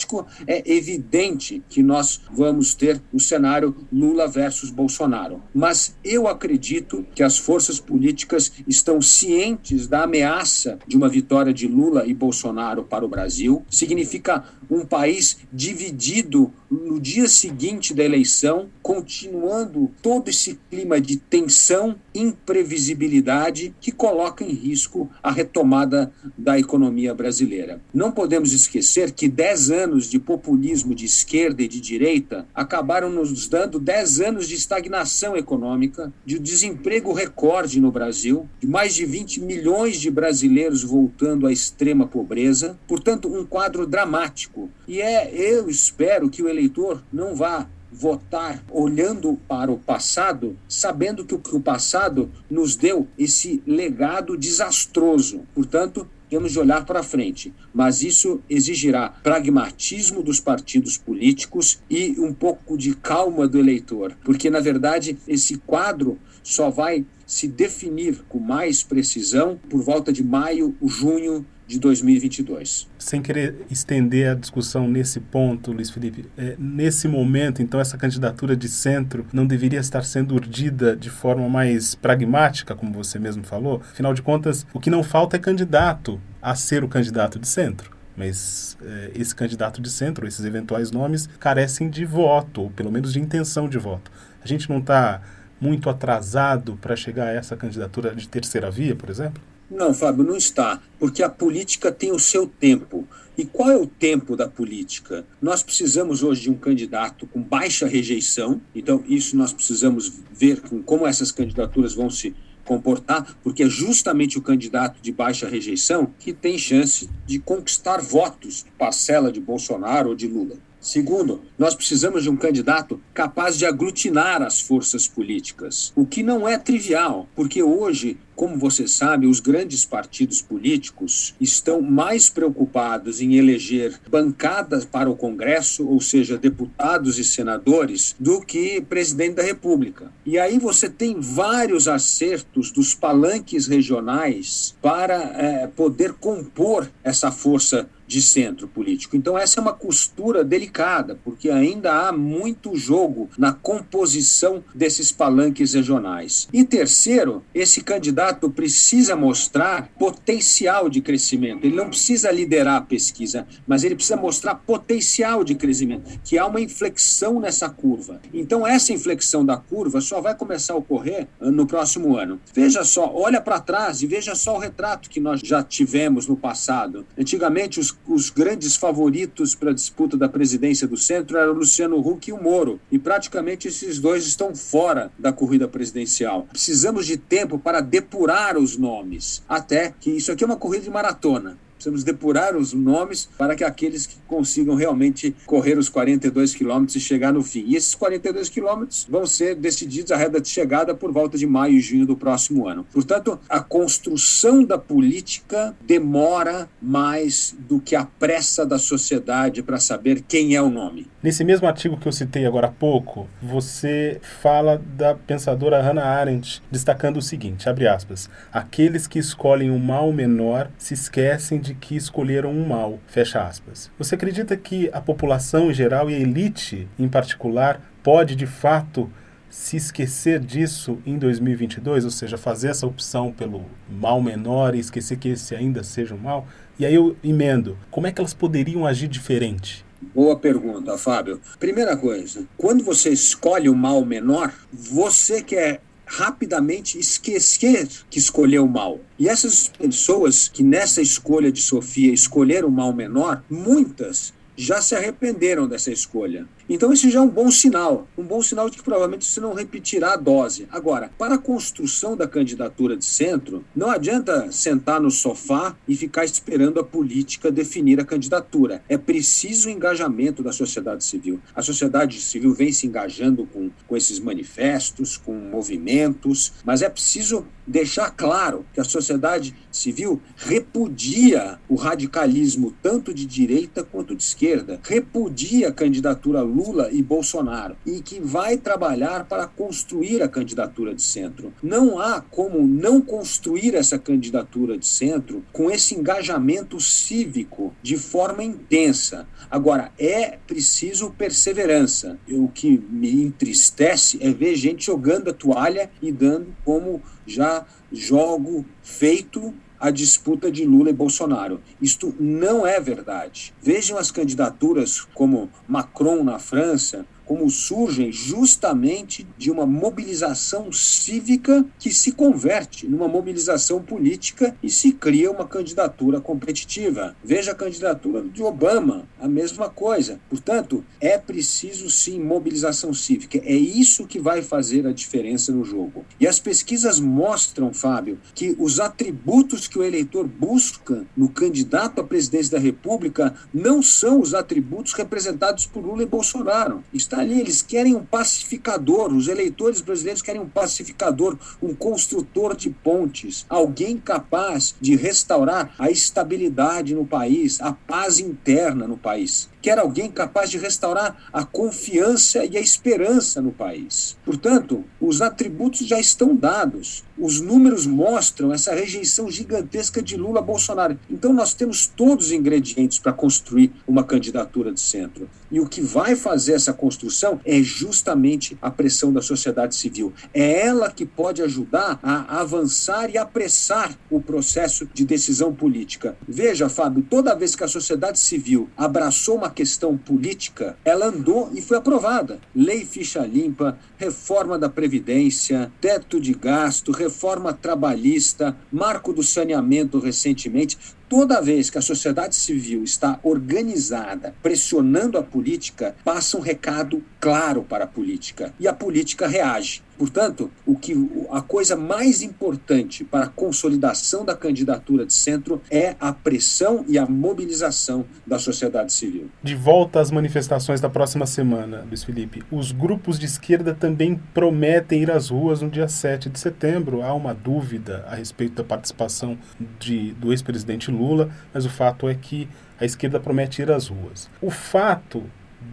é 0.45 0.63
evidente 0.71 1.63
que 1.69 1.81
nós 1.81 2.21
vamos 2.31 2.73
ter 2.73 3.01
o 3.13 3.19
cenário 3.19 3.75
Lula 3.91 4.27
versus 4.27 4.69
Bolsonaro. 4.69 5.41
Mas 5.53 5.95
eu 6.03 6.27
acredito 6.27 7.05
que 7.15 7.23
as 7.23 7.37
forças 7.37 7.79
políticas 7.79 8.51
estão 8.67 9.01
cientes 9.01 9.87
da 9.87 10.03
ameaça 10.03 10.79
de 10.87 10.97
uma 10.97 11.07
vitória 11.07 11.53
de 11.53 11.67
Lula 11.67 12.05
e 12.05 12.13
Bolsonaro 12.13 12.83
para 12.83 13.05
o 13.05 13.09
Brasil. 13.09 13.63
Significa 13.69 14.43
um 14.69 14.85
país 14.85 15.37
dividido 15.53 16.51
no 16.69 16.99
dia 16.99 17.27
seguinte 17.27 17.93
da 17.93 18.03
eleição, 18.03 18.69
continuando 18.81 19.91
todo 20.01 20.29
esse 20.29 20.59
clima 20.69 20.99
de 20.99 21.17
tensão, 21.17 21.95
imprevisibilidade 22.13 23.73
que 23.79 23.91
coloca 23.91 24.43
em 24.43 24.51
risco 24.51 25.09
a 25.21 25.31
retomada 25.31 26.11
da 26.37 26.59
economia 26.59 27.13
brasileira. 27.13 27.81
Não 27.93 28.11
podemos 28.11 28.51
esquecer 28.51 29.11
que 29.11 29.27
10 29.27 29.71
anos 29.71 29.84
anos 29.85 30.09
de 30.09 30.17
populismo 30.17 30.95
de 30.95 31.05
esquerda 31.05 31.61
e 31.61 31.67
de 31.67 31.79
direita 31.79 32.47
acabaram 32.55 33.07
nos 33.07 33.47
dando 33.47 33.79
10 33.79 34.19
anos 34.19 34.47
de 34.47 34.55
estagnação 34.55 35.37
econômica, 35.37 36.11
de 36.25 36.39
desemprego 36.39 37.13
recorde 37.13 37.79
no 37.79 37.91
Brasil, 37.91 38.49
de 38.59 38.67
mais 38.67 38.95
de 38.95 39.05
20 39.05 39.41
milhões 39.41 40.01
de 40.01 40.09
brasileiros 40.09 40.83
voltando 40.83 41.45
à 41.45 41.51
extrema 41.51 42.07
pobreza, 42.07 42.79
portanto, 42.87 43.27
um 43.27 43.45
quadro 43.45 43.85
dramático. 43.85 44.69
E 44.87 44.99
é, 44.99 45.31
eu 45.31 45.69
espero 45.69 46.29
que 46.29 46.41
o 46.41 46.49
eleitor 46.49 47.03
não 47.13 47.35
vá 47.35 47.69
votar 47.91 48.63
olhando 48.71 49.39
para 49.47 49.71
o 49.71 49.77
passado, 49.77 50.57
sabendo 50.67 51.23
que 51.23 51.35
o 51.35 51.61
passado 51.61 52.29
nos 52.49 52.75
deu 52.75 53.07
esse 53.17 53.61
legado 53.67 54.35
desastroso. 54.35 55.41
Portanto, 55.53 56.07
temos 56.29 56.51
de 56.51 56.59
olhar 56.59 56.85
para 56.85 57.03
frente, 57.03 57.53
mas 57.75 58.01
isso 58.01 58.41
exigirá 58.49 59.09
pragmatismo 59.09 60.23
dos 60.23 60.39
partidos 60.39 60.97
políticos 60.97 61.81
e 61.89 62.15
um 62.17 62.33
pouco 62.33 62.77
de 62.77 62.95
calma 62.95 63.49
do 63.49 63.59
eleitor, 63.59 64.15
porque 64.23 64.49
na 64.49 64.61
verdade 64.61 65.17
esse 65.27 65.57
quadro 65.57 66.17
só 66.41 66.69
vai 66.69 67.05
se 67.25 67.49
definir 67.49 68.23
com 68.29 68.39
mais 68.39 68.81
precisão 68.81 69.59
por 69.69 69.81
volta 69.81 70.13
de 70.13 70.23
maio, 70.23 70.73
junho 70.85 71.45
de 71.67 71.79
2022. 71.79 72.87
Sem 72.97 73.21
querer 73.21 73.65
estender 73.69 74.29
a 74.29 74.35
discussão 74.35 74.87
nesse 74.87 75.19
ponto, 75.19 75.71
Luiz 75.71 75.89
Felipe, 75.89 76.25
é, 76.37 76.55
nesse 76.59 77.07
momento, 77.07 77.61
então, 77.61 77.79
essa 77.79 77.97
candidatura 77.97 78.55
de 78.55 78.69
centro 78.69 79.25
não 79.33 79.45
deveria 79.45 79.79
estar 79.79 80.03
sendo 80.03 80.35
urdida 80.35 80.95
de 80.95 81.09
forma 81.09 81.49
mais 81.49 81.95
pragmática, 81.95 82.75
como 82.75 82.93
você 82.93 83.17
mesmo 83.17 83.43
falou? 83.43 83.81
Afinal 83.91 84.13
de 84.13 84.21
contas, 84.21 84.65
o 84.73 84.79
que 84.79 84.89
não 84.89 85.03
falta 85.03 85.35
é 85.35 85.39
candidato 85.39 86.21
a 86.45 86.53
ser 86.53 86.83
o 86.83 86.87
candidato 86.87 87.39
de 87.39 87.47
centro. 87.47 87.89
Mas 88.15 88.77
é, 88.79 89.11
esse 89.15 89.33
candidato 89.33 89.81
de 89.81 89.89
centro, 89.89 90.27
esses 90.27 90.45
eventuais 90.45 90.91
nomes, 90.91 91.27
carecem 91.39 91.89
de 91.89 92.05
voto, 92.05 92.61
ou 92.61 92.69
pelo 92.69 92.91
menos 92.91 93.13
de 93.13 93.19
intenção 93.19 93.67
de 93.67 93.79
voto. 93.79 94.11
A 94.43 94.47
gente 94.47 94.69
não 94.69 94.77
está 94.77 95.23
muito 95.59 95.89
atrasado 95.89 96.77
para 96.79 96.95
chegar 96.95 97.29
a 97.29 97.31
essa 97.31 97.57
candidatura 97.57 98.13
de 98.13 98.29
terceira 98.29 98.69
via, 98.69 98.95
por 98.95 99.09
exemplo? 99.09 99.41
Não, 99.71 99.91
Fábio, 99.91 100.23
não 100.23 100.37
está, 100.37 100.79
porque 100.99 101.23
a 101.23 101.29
política 101.29 101.91
tem 101.91 102.11
o 102.11 102.19
seu 102.19 102.45
tempo. 102.45 103.07
E 103.35 103.43
qual 103.43 103.71
é 103.71 103.75
o 103.75 103.87
tempo 103.87 104.35
da 104.35 104.47
política? 104.47 105.25
Nós 105.41 105.63
precisamos 105.63 106.21
hoje 106.21 106.43
de 106.43 106.51
um 106.51 106.55
candidato 106.55 107.25
com 107.25 107.41
baixa 107.41 107.87
rejeição, 107.87 108.61
então 108.75 109.03
isso 109.07 109.35
nós 109.35 109.51
precisamos 109.51 110.13
ver 110.31 110.61
com 110.61 110.83
como 110.83 111.07
essas 111.07 111.31
candidaturas 111.31 111.95
vão 111.95 112.07
se 112.11 112.35
comportar, 112.65 113.37
porque 113.43 113.63
é 113.63 113.69
justamente 113.69 114.37
o 114.37 114.41
candidato 114.41 114.99
de 115.01 115.11
baixa 115.11 115.47
rejeição 115.47 116.11
que 116.19 116.33
tem 116.33 116.57
chance 116.57 117.09
de 117.25 117.39
conquistar 117.39 118.01
votos, 118.01 118.65
parcela 118.77 119.31
de 119.31 119.39
Bolsonaro 119.39 120.09
ou 120.09 120.15
de 120.15 120.27
Lula. 120.27 120.57
Segundo, 120.85 121.41
nós 121.57 121.73
precisamos 121.73 122.21
de 122.21 122.29
um 122.29 122.37
candidato 122.37 123.01
capaz 123.11 123.57
de 123.57 123.65
aglutinar 123.65 124.43
as 124.43 124.61
forças 124.61 125.07
políticas, 125.07 125.91
o 125.95 126.05
que 126.05 126.21
não 126.21 126.47
é 126.47 126.59
trivial, 126.59 127.27
porque 127.35 127.63
hoje 127.63 128.19
como 128.35 128.57
você 128.57 128.87
sabe, 128.87 129.25
os 129.25 129.39
grandes 129.39 129.85
partidos 129.85 130.41
políticos 130.41 131.33
estão 131.39 131.81
mais 131.81 132.29
preocupados 132.29 133.21
em 133.21 133.35
eleger 133.35 133.99
bancadas 134.09 134.83
para 134.83 135.09
o 135.09 135.15
Congresso, 135.15 135.87
ou 135.87 136.01
seja, 136.01 136.37
deputados 136.37 137.17
e 137.17 137.23
senadores, 137.23 138.15
do 138.19 138.41
que 138.41 138.81
presidente 138.81 139.35
da 139.35 139.43
República. 139.43 140.11
E 140.25 140.37
aí 140.37 140.59
você 140.59 140.89
tem 140.89 141.19
vários 141.19 141.87
acertos 141.87 142.71
dos 142.71 142.93
palanques 142.93 143.67
regionais 143.67 144.75
para 144.81 145.15
é, 145.15 145.67
poder 145.67 146.13
compor 146.13 146.89
essa 147.03 147.31
força 147.31 147.89
de 148.07 148.21
centro 148.21 148.67
político. 148.67 149.15
Então, 149.15 149.37
essa 149.37 149.59
é 149.59 149.61
uma 149.61 149.73
costura 149.73 150.43
delicada, 150.43 151.17
porque 151.23 151.49
ainda 151.49 152.07
há 152.07 152.11
muito 152.11 152.75
jogo 152.75 153.29
na 153.37 153.51
composição 153.51 154.63
desses 154.73 155.11
palanques 155.11 155.73
regionais. 155.73 156.47
E 156.53 156.63
terceiro, 156.63 157.43
esse 157.53 157.81
candidato 157.81 158.49
precisa 158.49 159.15
mostrar 159.15 159.89
potencial 159.97 160.89
de 160.89 161.01
crescimento. 161.01 161.65
Ele 161.65 161.75
não 161.75 161.89
precisa 161.89 162.31
liderar 162.31 162.75
a 162.75 162.81
pesquisa, 162.81 163.47
mas 163.67 163.83
ele 163.83 163.95
precisa 163.95 164.17
mostrar 164.17 164.55
potencial 164.55 165.43
de 165.43 165.55
crescimento, 165.55 166.19
que 166.23 166.37
há 166.37 166.45
uma 166.45 166.61
inflexão 166.61 167.39
nessa 167.39 167.69
curva. 167.69 168.21
Então, 168.33 168.65
essa 168.65 168.93
inflexão 168.93 169.45
da 169.45 169.57
curva 169.57 170.01
só 170.01 170.21
vai 170.21 170.35
começar 170.35 170.73
a 170.73 170.77
ocorrer 170.77 171.27
ah, 171.39 171.51
no 171.51 171.65
próximo 171.65 172.17
ano. 172.17 172.39
Veja 172.53 172.83
só, 172.83 173.11
olha 173.13 173.41
para 173.41 173.59
trás 173.59 174.01
e 174.01 174.07
veja 174.07 174.35
só 174.35 174.55
o 174.55 174.59
retrato 174.59 175.09
que 175.09 175.19
nós 175.19 175.39
já 175.41 175.63
tivemos 175.63 176.27
no 176.27 176.35
passado. 176.35 177.05
Antigamente, 177.17 177.79
os 177.79 177.94
os 178.07 178.29
grandes 178.29 178.75
favoritos 178.75 179.55
para 179.55 179.71
a 179.71 179.73
disputa 179.73 180.17
da 180.17 180.29
presidência 180.29 180.87
do 180.87 180.97
centro 180.97 181.37
eram 181.37 181.53
Luciano 181.53 181.97
Huck 181.97 182.29
e 182.29 182.33
o 182.33 182.41
Moro. 182.41 182.79
E 182.91 182.99
praticamente 182.99 183.67
esses 183.67 183.99
dois 183.99 184.25
estão 184.25 184.55
fora 184.55 185.11
da 185.17 185.31
corrida 185.31 185.67
presidencial. 185.67 186.47
Precisamos 186.51 187.05
de 187.05 187.17
tempo 187.17 187.57
para 187.57 187.81
depurar 187.81 188.57
os 188.57 188.77
nomes, 188.77 189.43
até 189.47 189.93
que 189.99 190.11
isso 190.11 190.31
aqui 190.31 190.43
é 190.43 190.47
uma 190.47 190.57
corrida 190.57 190.83
de 190.83 190.89
maratona. 190.89 191.57
Precisamos 191.85 192.03
depurar 192.03 192.55
os 192.55 192.73
nomes 192.73 193.29
para 193.37 193.55
que 193.55 193.63
aqueles 193.63 194.07
que 194.07 194.15
consigam 194.27 194.73
realmente 194.73 195.35
correr 195.45 195.77
os 195.77 195.87
42 195.87 196.55
quilômetros 196.55 196.95
e 196.95 196.99
chegar 196.99 197.31
no 197.31 197.43
fim. 197.43 197.63
E 197.67 197.75
esses 197.75 197.93
42 197.93 198.49
quilômetros 198.49 199.05
vão 199.07 199.27
ser 199.27 199.53
decididos 199.53 200.11
a 200.11 200.17
reta 200.17 200.41
de 200.41 200.49
chegada 200.49 200.95
por 200.95 201.11
volta 201.11 201.37
de 201.37 201.45
maio 201.45 201.75
e 201.75 201.79
junho 201.79 202.07
do 202.07 202.17
próximo 202.17 202.67
ano. 202.67 202.87
Portanto, 202.91 203.39
a 203.47 203.59
construção 203.59 204.63
da 204.63 204.79
política 204.79 205.75
demora 205.79 206.67
mais 206.81 207.55
do 207.59 207.79
que 207.79 207.95
a 207.95 208.03
pressa 208.03 208.65
da 208.65 208.79
sociedade 208.79 209.61
para 209.61 209.77
saber 209.77 210.23
quem 210.27 210.55
é 210.55 210.61
o 210.61 210.71
nome. 210.71 211.07
Nesse 211.21 211.43
mesmo 211.43 211.67
artigo 211.67 211.97
que 211.97 212.07
eu 212.07 212.11
citei 212.11 212.47
agora 212.47 212.67
há 212.67 212.71
pouco, 212.71 213.27
você 213.41 214.19
fala 214.41 214.81
da 214.95 215.13
pensadora 215.13 215.81
Hannah 215.81 216.05
Arendt, 216.05 216.63
destacando 216.71 217.17
o 217.17 217.21
seguinte, 217.21 217.69
abre 217.69 217.87
aspas, 217.87 218.29
aqueles 218.51 219.05
que 219.05 219.19
escolhem 219.19 219.69
o 219.69 219.79
mal 219.79 220.11
menor 220.11 220.69
se 220.77 220.93
esquecem 220.93 221.59
de 221.59 221.74
que 221.75 221.95
escolheram 221.95 222.51
um 222.51 222.67
mal, 222.67 222.99
fecha 223.07 223.45
aspas. 223.45 223.91
Você 223.97 224.15
acredita 224.15 224.55
que 224.57 224.89
a 224.91 225.01
população 225.01 225.69
em 225.69 225.73
geral 225.73 226.09
e 226.09 226.15
a 226.15 226.19
elite 226.19 226.87
em 226.97 227.07
particular 227.07 227.81
pode 228.01 228.35
de 228.35 228.47
fato 228.47 229.09
se 229.49 229.77
esquecer 229.77 230.39
disso 230.39 230.99
em 231.05 231.17
2022, 231.17 232.03
ou 232.03 232.11
seja, 232.11 232.37
fazer 232.37 232.69
essa 232.69 232.85
opção 232.85 233.31
pelo 233.31 233.65
mal 233.89 234.21
menor 234.21 234.75
e 234.75 234.79
esquecer 234.79 235.17
que 235.17 235.29
esse 235.29 235.55
ainda 235.55 235.83
seja 235.83 236.13
um 236.13 236.17
mal? 236.17 236.47
E 236.77 236.85
aí 236.85 236.93
eu 236.93 237.15
emendo, 237.23 237.77
como 237.89 238.05
é 238.05 238.11
que 238.11 238.19
elas 238.19 238.33
poderiam 238.33 238.85
agir 238.85 239.07
diferente? 239.07 239.85
Boa 240.13 240.37
pergunta, 240.37 240.97
Fábio. 240.97 241.39
Primeira 241.59 241.95
coisa, 241.95 242.45
quando 242.57 242.83
você 242.83 243.09
escolhe 243.09 243.69
o 243.69 243.75
mal 243.75 244.03
menor, 244.03 244.53
você 244.71 245.41
quer 245.41 245.81
rapidamente 246.05 246.99
esquecer 246.99 247.87
que 248.09 248.19
escolheu 248.19 248.67
mal. 248.67 248.99
E 249.17 249.27
essas 249.27 249.69
pessoas 249.69 250.47
que 250.47 250.63
nessa 250.63 251.01
escolha 251.01 251.51
de 251.51 251.61
Sofia 251.61 252.13
escolheram 252.13 252.67
o 252.67 252.71
mal 252.71 252.93
menor, 252.93 253.43
muitas 253.49 254.33
já 254.55 254.81
se 254.81 254.95
arrependeram 254.95 255.67
dessa 255.67 255.91
escolha. 255.91 256.47
Então, 256.67 256.91
isso 256.91 257.09
já 257.09 257.19
é 257.19 257.21
um 257.21 257.29
bom 257.29 257.51
sinal. 257.51 258.07
Um 258.17 258.23
bom 258.23 258.41
sinal 258.41 258.69
de 258.69 258.77
que 258.77 258.83
provavelmente 258.83 259.25
você 259.25 259.39
não 259.39 259.53
repetirá 259.53 260.13
a 260.13 260.17
dose. 260.17 260.67
Agora, 260.71 261.11
para 261.17 261.35
a 261.35 261.39
construção 261.39 262.17
da 262.17 262.27
candidatura 262.27 262.97
de 262.97 263.05
centro, 263.05 263.63
não 263.75 263.89
adianta 263.89 264.51
sentar 264.51 264.99
no 264.99 265.11
sofá 265.11 265.75
e 265.87 265.95
ficar 265.95 266.25
esperando 266.25 266.79
a 266.79 266.83
política 266.83 267.51
definir 267.51 267.99
a 267.99 268.05
candidatura. 268.05 268.83
É 268.89 268.97
preciso 268.97 269.67
o 269.67 269.71
engajamento 269.71 270.41
da 270.41 270.51
sociedade 270.51 271.03
civil. 271.03 271.39
A 271.53 271.61
sociedade 271.61 272.19
civil 272.19 272.53
vem 272.53 272.71
se 272.71 272.87
engajando 272.87 273.45
com, 273.45 273.69
com 273.87 273.95
esses 273.95 274.19
manifestos, 274.19 275.17
com 275.17 275.33
movimentos, 275.33 276.53
mas 276.63 276.81
é 276.81 276.89
preciso 276.89 277.45
deixar 277.67 278.11
claro 278.11 278.65
que 278.73 278.79
a 278.79 278.83
sociedade 278.83 279.55
civil 279.71 280.21
repudia 280.35 281.59
o 281.67 281.75
radicalismo 281.75 282.73
tanto 282.81 283.13
de 283.13 283.25
direita 283.25 283.83
quanto 283.83 284.15
de 284.15 284.23
esquerda, 284.23 284.44
repudia 284.83 285.69
a 285.69 285.71
candidatura 285.71 286.41
Lula 286.41 286.89
e 286.91 287.01
Bolsonaro 287.01 287.75
e 287.85 288.01
que 288.01 288.19
vai 288.19 288.57
trabalhar 288.57 289.25
para 289.25 289.47
construir 289.47 290.21
a 290.21 290.27
candidatura 290.27 290.93
de 290.93 291.01
centro. 291.01 291.53
Não 291.61 291.99
há 291.99 292.21
como 292.21 292.65
não 292.65 293.01
construir 293.01 293.75
essa 293.75 293.97
candidatura 293.97 294.77
de 294.77 294.85
centro 294.85 295.43
com 295.51 295.69
esse 295.71 295.95
engajamento 295.95 296.79
cívico 296.79 297.73
de 297.81 297.97
forma 297.97 298.43
intensa. 298.43 299.27
Agora, 299.49 299.91
é 299.97 300.37
preciso 300.45 301.11
perseverança. 301.11 302.17
O 302.29 302.47
que 302.47 302.77
me 302.89 303.23
entristece 303.23 304.17
é 304.21 304.31
ver 304.31 304.55
gente 304.55 304.85
jogando 304.85 305.29
a 305.29 305.33
toalha 305.33 305.89
e 306.01 306.11
dando 306.11 306.55
como 306.63 307.01
já 307.25 307.65
jogo 307.91 308.65
feito 308.83 309.53
a 309.85 309.91
disputa 309.91 310.51
de 310.51 310.65
Lula 310.65 310.89
e 310.89 310.93
Bolsonaro. 310.93 311.61
Isto 311.79 312.11
não 312.19 312.65
é 312.65 312.79
verdade. 312.79 313.53
Vejam 313.61 313.99
as 313.99 314.09
candidaturas 314.09 315.01
como 315.13 315.47
Macron 315.67 316.23
na 316.23 316.39
França, 316.39 317.05
como 317.25 317.49
surgem 317.49 318.11
justamente 318.11 319.27
de 319.37 319.51
uma 319.51 319.65
mobilização 319.65 320.71
cívica 320.71 321.65
que 321.79 321.91
se 321.91 322.11
converte 322.11 322.87
numa 322.87 323.07
mobilização 323.07 323.81
política 323.81 324.55
e 324.61 324.69
se 324.69 324.91
cria 324.91 325.31
uma 325.31 325.47
candidatura 325.47 326.21
competitiva. 326.21 327.15
Veja 327.23 327.51
a 327.51 327.55
candidatura 327.55 328.21
de 328.21 328.43
Obama, 328.43 329.07
a 329.19 329.27
mesma 329.27 329.69
coisa. 329.69 330.19
Portanto, 330.29 330.83
é 330.99 331.17
preciso 331.17 331.89
sim 331.89 332.19
mobilização 332.19 332.93
cívica. 332.93 333.39
É 333.43 333.55
isso 333.55 334.07
que 334.07 334.19
vai 334.19 334.41
fazer 334.41 334.85
a 334.87 334.93
diferença 334.93 335.51
no 335.51 335.63
jogo. 335.63 336.05
E 336.19 336.27
as 336.27 336.39
pesquisas 336.39 336.99
mostram, 336.99 337.73
Fábio, 337.73 338.19
que 338.33 338.55
os 338.59 338.79
atributos 338.79 339.67
que 339.67 339.79
o 339.79 339.83
eleitor 339.83 340.27
busca 340.27 341.05
no 341.15 341.29
candidato 341.29 342.01
à 342.01 342.03
presidência 342.03 342.53
da 342.53 342.63
República 342.63 343.33
não 343.53 343.81
são 343.81 344.19
os 344.19 344.33
atributos 344.33 344.93
representados 344.93 345.65
por 345.65 345.83
Lula 345.83 346.03
e 346.03 346.05
Bolsonaro. 346.05 346.83
Está 346.93 347.14
ali, 347.19 347.39
eles 347.39 347.61
querem 347.61 347.95
um 347.95 348.05
pacificador, 348.05 349.13
os 349.13 349.27
eleitores 349.27 349.81
brasileiros 349.81 350.21
querem 350.21 350.41
um 350.41 350.49
pacificador, 350.49 351.37
um 351.61 351.73
construtor 351.73 352.55
de 352.55 352.69
pontes, 352.69 353.45
alguém 353.49 353.97
capaz 353.97 354.75
de 354.79 354.95
restaurar 354.95 355.73
a 355.77 355.89
estabilidade 355.89 356.93
no 356.93 357.05
país, 357.05 357.61
a 357.61 357.73
paz 357.73 358.19
interna 358.19 358.87
no 358.87 358.97
país 358.97 359.49
quer 359.65 359.79
alguém 359.79 360.11
capaz 360.11 360.51
de 360.51 360.59
restaurar 360.59 361.17
a 361.33 361.43
confiança 361.43 362.45
e 362.45 362.55
a 362.55 362.61
esperança 362.61 363.41
no 363.41 363.51
país. 363.51 364.15
Portanto, 364.23 364.83
os 365.01 365.23
atributos 365.23 365.87
já 365.87 365.99
estão 365.99 366.35
dados. 366.35 367.03
Os 367.17 367.41
números 367.41 367.87
mostram 367.87 368.53
essa 368.53 368.75
rejeição 368.75 369.31
gigantesca 369.31 370.03
de 370.03 370.17
Lula 370.17 370.39
Bolsonaro. 370.39 370.99
Então, 371.09 371.33
nós 371.33 371.55
temos 371.55 371.87
todos 371.87 372.27
os 372.27 372.31
ingredientes 372.31 372.99
para 372.99 373.11
construir 373.11 373.71
uma 373.87 374.03
candidatura 374.03 374.71
de 374.71 374.81
centro. 374.81 375.27
E 375.49 375.59
o 375.59 375.67
que 375.67 375.81
vai 375.81 376.15
fazer 376.15 376.53
essa 376.53 376.73
construção 376.73 377.39
é 377.43 377.63
justamente 377.63 378.55
a 378.61 378.69
pressão 378.69 379.11
da 379.11 379.21
sociedade 379.21 379.73
civil. 379.75 380.13
É 380.31 380.67
ela 380.67 380.91
que 380.91 381.07
pode 381.07 381.41
ajudar 381.41 381.99
a 382.03 382.39
avançar 382.41 383.09
e 383.09 383.17
apressar 383.17 383.97
o 384.11 384.21
processo 384.21 384.87
de 384.93 385.05
decisão 385.05 385.51
política. 385.55 386.15
Veja, 386.27 386.69
Fábio, 386.69 387.03
toda 387.09 387.33
vez 387.33 387.55
que 387.55 387.63
a 387.63 387.67
sociedade 387.67 388.19
civil 388.19 388.69
abraçou 388.77 389.37
uma 389.37 389.54
questão 389.55 389.97
política, 389.97 390.77
ela 390.83 391.07
andou 391.07 391.49
e 391.53 391.61
foi 391.61 391.77
aprovada. 391.77 392.39
Lei 392.53 392.85
ficha 392.85 393.25
limpa, 393.25 393.79
reforma 393.97 394.59
da 394.59 394.67
Previdência, 394.67 395.71
teto 395.79 396.19
de 396.19 396.33
gasto, 396.33 396.91
reforma 396.91 397.53
trabalhista, 397.53 398.55
marco 398.69 399.13
do 399.13 399.23
saneamento 399.23 399.97
recentemente. 399.97 400.77
Toda 401.07 401.41
vez 401.41 401.69
que 401.69 401.77
a 401.77 401.81
sociedade 401.81 402.35
civil 402.35 402.83
está 402.83 403.19
organizada, 403.23 404.35
pressionando 404.43 405.17
a 405.17 405.23
política, 405.23 405.95
passa 406.03 406.35
um 406.35 406.41
recado 406.41 407.01
claro 407.21 407.63
para 407.63 407.85
a 407.85 407.87
política 407.87 408.53
e 408.59 408.67
a 408.67 408.73
política 408.73 409.27
reage. 409.27 409.84
Portanto, 409.97 410.51
o 410.65 410.75
que 410.75 410.93
a 411.31 411.41
coisa 411.41 411.75
mais 411.75 412.21
importante 412.21 413.03
para 413.03 413.25
a 413.25 413.29
consolidação 413.29 414.25
da 414.25 414.35
candidatura 414.35 415.05
de 415.05 415.13
centro 415.13 415.61
é 415.71 415.95
a 415.99 416.11
pressão 416.11 416.85
e 416.87 416.97
a 416.97 417.05
mobilização 417.05 418.05
da 418.25 418.37
sociedade 418.37 418.91
civil. 418.93 419.29
De 419.41 419.55
volta 419.55 419.99
às 419.99 420.11
manifestações 420.11 420.81
da 420.81 420.89
próxima 420.89 421.25
semana, 421.25 421.85
Luiz 421.87 422.03
Felipe, 422.03 422.43
os 422.51 422.71
grupos 422.71 423.17
de 423.17 423.25
esquerda 423.25 423.73
também 423.73 424.19
prometem 424.33 425.01
ir 425.01 425.11
às 425.11 425.29
ruas 425.29 425.61
no 425.61 425.69
dia 425.69 425.87
7 425.87 426.29
de 426.29 426.39
setembro. 426.39 427.01
Há 427.01 427.13
uma 427.13 427.33
dúvida 427.33 428.05
a 428.07 428.15
respeito 428.15 428.55
da 428.55 428.63
participação 428.63 429.37
de, 429.79 430.11
do 430.13 430.31
ex-presidente 430.31 430.91
Lula, 430.91 431.29
mas 431.53 431.65
o 431.65 431.69
fato 431.69 432.09
é 432.09 432.15
que 432.15 432.47
a 432.79 432.85
esquerda 432.85 433.19
promete 433.19 433.61
ir 433.61 433.71
às 433.71 433.87
ruas. 433.87 434.29
O 434.41 434.49
fato 434.49 435.23